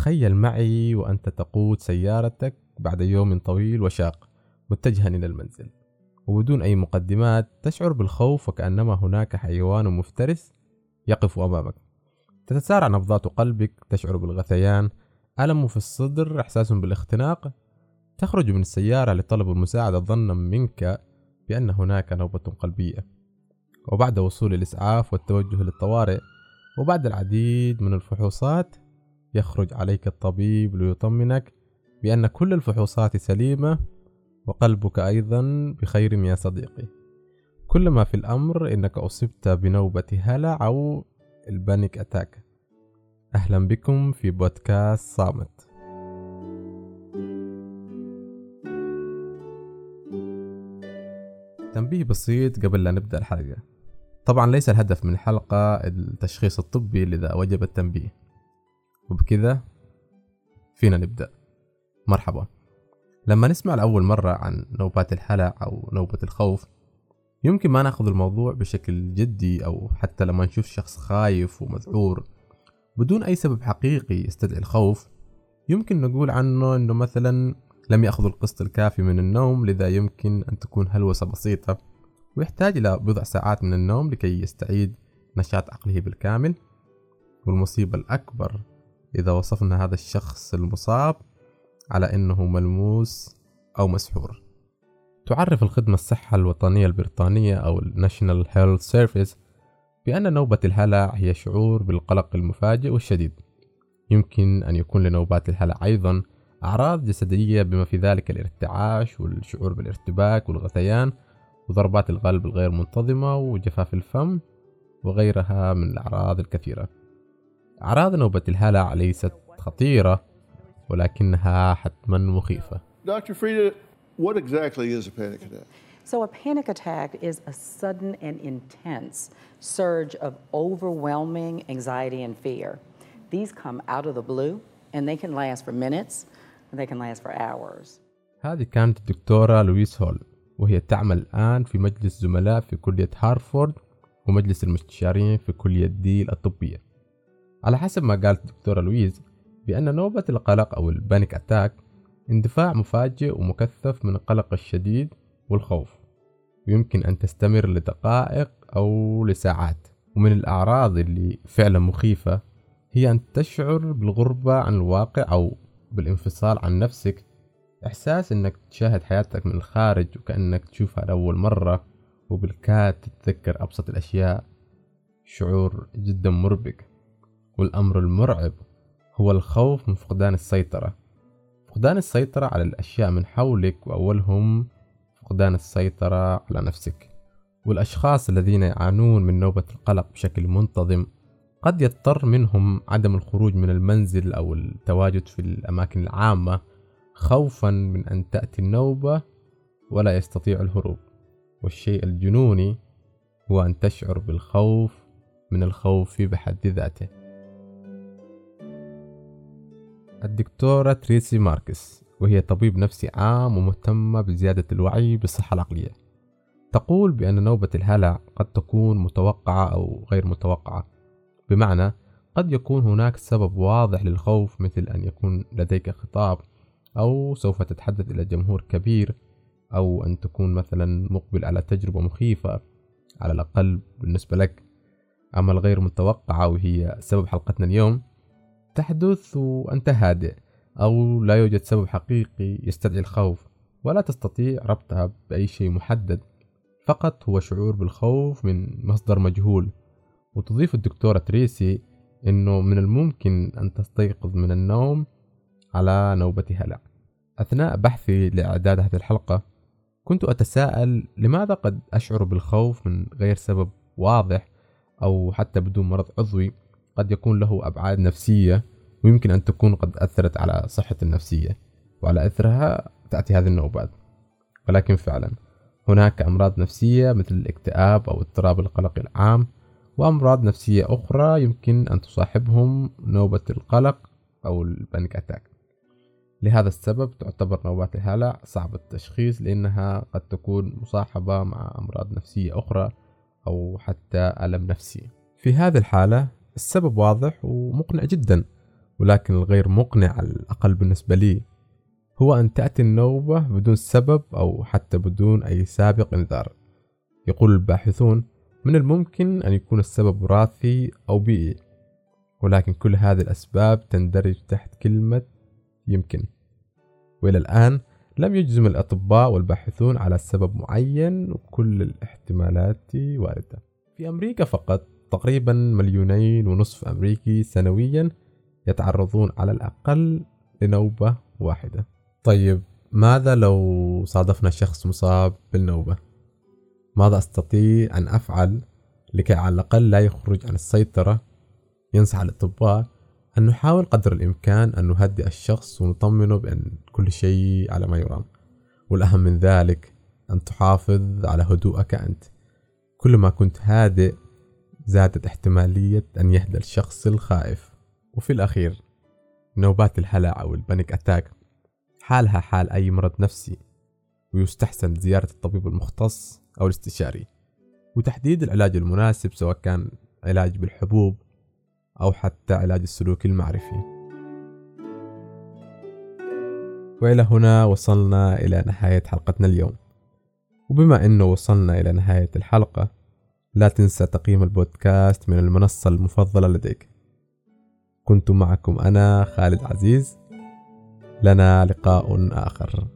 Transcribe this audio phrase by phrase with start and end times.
[0.00, 4.28] تخيل معي وأنت تقود سيارتك بعد يوم طويل وشاق
[4.70, 5.70] متجها إلى المنزل.
[6.26, 10.52] وبدون أي مقدمات تشعر بالخوف وكأنما هناك حيوان مفترس
[11.08, 11.74] يقف أمامك.
[12.46, 14.90] تتسارع نبضات قلبك تشعر بالغثيان
[15.40, 17.52] ألم في الصدر إحساس بالاختناق.
[18.18, 21.00] تخرج من السيارة لطلب المساعدة ظنا منك
[21.48, 23.06] بأن هناك نوبة قلبية.
[23.92, 26.20] وبعد وصول الإسعاف والتوجه للطوارئ
[26.78, 28.76] وبعد العديد من الفحوصات
[29.34, 31.52] يخرج عليك الطبيب ليطمنك
[32.02, 33.78] بأن كل الفحوصات سليمة
[34.46, 35.42] وقلبك أيضا
[35.82, 36.86] بخير يا صديقي.
[37.66, 41.04] كل ما في الأمر إنك أصبت بنوبة هلع أو
[41.48, 42.44] البانيك أتاك.
[43.34, 45.68] أهلا بكم في بودكاست صامت.
[51.72, 53.56] تنبيه بسيط قبل لا نبدأ الحلقة.
[54.24, 58.14] طبعا ليس الهدف من الحلقة التشخيص الطبي لذا وجب التنبيه.
[59.10, 59.60] وبكذا
[60.74, 61.30] فينا نبدأ.
[62.08, 62.46] مرحبا.
[63.26, 66.66] لما نسمع لأول مرة عن نوبات الهلع أو نوبة الخوف
[67.44, 72.24] يمكن ما نأخذ الموضوع بشكل جدي أو حتى لما نشوف شخص خايف ومذعور.
[72.96, 75.08] بدون أي سبب حقيقي يستدعي الخوف
[75.68, 77.54] يمكن نقول عنه أنه مثلا
[77.90, 81.78] لم يأخذ القسط الكافي من النوم لذا يمكن أن تكون هلوسة بسيطة
[82.36, 84.94] ويحتاج إلى بضع ساعات من النوم لكي يستعيد
[85.36, 86.54] نشاط عقله بالكامل.
[87.46, 88.60] والمصيبة الأكبر
[89.18, 91.16] إذا وصفنا هذا الشخص المصاب
[91.90, 93.36] على أنه ملموس
[93.78, 94.42] أو مسحور.
[95.26, 99.36] تعرف الخدمة الصحة الوطنية البريطانية أو National Health Service
[100.06, 103.40] بأن نوبة الهلع هي شعور بالقلق المفاجئ والشديد.
[104.10, 106.22] يمكن أن يكون لنوبات الهلع أيضا
[106.64, 111.12] أعراض جسدية بما في ذلك الارتعاش والشعور بالارتباك والغثيان
[111.68, 114.40] وضربات القلب الغير منتظمة وجفاف الفم
[115.04, 116.88] وغيرها من الأعراض الكثيرة.
[117.82, 120.24] أعراض نوبة الهلع ليست خطيرة
[120.88, 123.34] ولكنها حتما مخيفة Dr.
[123.34, 123.72] Frieda,
[124.16, 125.66] what exactly is a panic attack?
[126.04, 129.30] So, a panic attack is a sudden and intense
[129.60, 132.78] surge of overwhelming anxiety and fear.
[133.30, 134.60] These come out of the blue
[134.92, 136.26] and they can last for minutes
[136.70, 138.00] and they can last for hours.
[138.40, 140.20] هذه كانت الدكتورة لويس هول
[140.58, 143.72] وهي تعمل الآن في مجلس زملاء في كلية هارفورد
[144.28, 146.89] ومجلس المستشارين في كلية ديل الطبية
[147.64, 149.22] على حسب ما قالت الدكتورة لويز
[149.66, 151.72] بأن نوبة القلق أو ال panic attack
[152.30, 155.14] اندفاع مفاجئ ومكثف من القلق الشديد
[155.48, 156.00] والخوف.
[156.68, 159.88] ويمكن أن تستمر لدقائق أو لساعات.
[160.16, 162.40] ومن الأعراض اللي فعلا مخيفة
[162.92, 165.56] هي أن تشعر بالغربة عن الواقع أو
[165.92, 167.24] بالانفصال عن نفسك.
[167.86, 171.84] إحساس إنك تشاهد حياتك من الخارج وكأنك تشوفها لأول مرة
[172.30, 174.44] وبالكاد تتذكر أبسط الأشياء.
[175.24, 176.89] شعور جدا مربك.
[177.60, 178.52] والأمر المرعب
[179.16, 180.94] هو الخوف من فقدان السيطرة.
[181.68, 184.68] فقدان السيطرة على الأشياء من حولك وأولهم
[185.22, 187.10] فقدان السيطرة على نفسك.
[187.66, 191.06] والأشخاص الذين يعانون من نوبة القلق بشكل منتظم
[191.62, 196.60] قد يضطر منهم عدم الخروج من المنزل أو التواجد في الأماكن العامة
[197.14, 199.22] خوفا من أن تأتي النوبة
[199.90, 200.98] ولا يستطيع الهروب.
[201.62, 202.76] والشيء الجنوني
[203.50, 204.98] هو أن تشعر بالخوف
[205.50, 207.19] من الخوف بحد ذاته.
[210.24, 215.92] الدكتورة تريسي ماركس وهي طبيب نفسي عام ومهتمة بزيادة الوعي بالصحة العقلية.
[216.72, 220.86] تقول بأن نوبة الهلع قد تكون متوقعة أو غير متوقعة.
[221.50, 221.92] بمعنى
[222.36, 226.38] قد يكون هناك سبب واضح للخوف مثل أن يكون لديك خطاب
[226.98, 229.14] أو سوف تتحدث إلى جمهور كبير
[229.74, 232.60] أو أن تكون مثلا مقبل على تجربة مخيفة
[233.20, 234.62] على الأقل بالنسبة لك.
[235.36, 238.02] أما الغير متوقعة وهي سبب حلقتنا اليوم
[238.74, 240.34] تحدث وأنت هادئ
[240.80, 243.48] أو لا يوجد سبب حقيقي يستدعي الخوف
[243.84, 246.20] ولا تستطيع ربطها بأي شيء محدد.
[246.86, 249.70] فقط هو شعور بالخوف من مصدر مجهول.
[250.34, 251.82] وتضيف الدكتورة تريسي
[252.26, 255.06] أنه من الممكن أن تستيقظ من النوم
[255.74, 256.80] على نوبة هلع
[257.38, 259.42] أثناء بحثي لإعداد هذه الحلقة
[260.04, 264.48] كنت أتساءل لماذا قد أشعر بالخوف من غير سبب واضح
[265.02, 266.52] أو حتى بدون مرض عضوي.
[267.00, 268.64] قد يكون له أبعاد نفسية
[269.04, 271.58] ويمكن أن تكون قد أثرت على صحتي النفسية
[272.02, 273.90] وعلى إثرها تأتي هذه النوبات.
[274.68, 275.30] ولكن فعلا
[275.88, 279.46] هناك أمراض نفسية مثل الاكتئاب أو اضطراب القلق العام
[279.96, 283.98] وأمراض نفسية أخرى يمكن أن تصاحبهم نوبة القلق
[284.46, 285.50] أو البانيك أتاك.
[286.42, 292.88] لهذا السبب تعتبر نوبات الهلع صعب التشخيص لأنها قد تكون مصاحبة مع أمراض نفسية أخرى
[293.46, 295.10] أو حتى ألم نفسي.
[295.36, 298.44] في هذه الحالة السبب واضح ومقنع جدا
[298.98, 301.42] ولكن الغير مقنع على الأقل بالنسبة لي
[302.18, 306.52] هو أن تأتي النوبة بدون سبب أو حتى بدون أي سابق إنذار.
[307.28, 308.24] يقول الباحثون
[308.64, 311.56] من الممكن أن يكون السبب وراثي أو بيئي
[312.42, 315.22] ولكن كل هذه الأسباب تندرج تحت كلمة
[315.88, 316.24] يمكن.
[317.22, 317.80] وإلى الآن
[318.18, 323.62] لم يجزم الأطباء والباحثون على سبب معين وكل الاحتمالات واردة.
[323.96, 328.10] في أمريكا فقط تقريبا مليونين ونصف أمريكي سنويا
[328.66, 330.24] يتعرضون على الأقل
[330.62, 331.86] لنوبة واحدة.
[332.24, 332.62] طيب
[332.92, 335.96] ماذا لو صادفنا شخص مصاب بالنوبة؟
[336.96, 338.60] ماذا أستطيع أن أفعل
[339.14, 341.20] لكي على الأقل لا يخرج عن السيطرة؟
[341.94, 342.86] ينصح الأطباء
[343.38, 348.24] أن نحاول قدر الإمكان أن نهدئ الشخص ونطمنه بأن كل شيء على ما يرام.
[348.90, 349.94] والأهم من ذلك
[350.30, 352.24] أن تحافظ على هدوءك أنت.
[352.96, 354.14] كل ما كنت هادئ
[354.90, 357.70] زادت احتمالية أن يهدى الشخص الخائف.
[358.14, 358.82] وفي الأخير
[359.56, 361.30] نوبات الهلع أو ال panic attack.
[362.02, 363.58] حالها حال أي مرض نفسي.
[364.34, 367.26] ويستحسن زيارة الطبيب المختص أو الاستشاري.
[367.96, 369.90] وتحديد العلاج المناسب سواء كان
[370.24, 371.16] علاج بالحبوب
[372.00, 373.82] أو حتى علاج السلوك المعرفي.
[377.02, 379.72] وإلى هنا وصلنا إلى نهاية حلقتنا اليوم.
[380.70, 382.99] وبما أنه وصلنا إلى نهاية الحلقة
[383.54, 386.88] لا تنسى تقييم البودكاست من المنصة المفضلة لديك.
[388.04, 390.18] كنت معكم أنا خالد عزيز.
[391.22, 392.88] لنا لقاء آخر.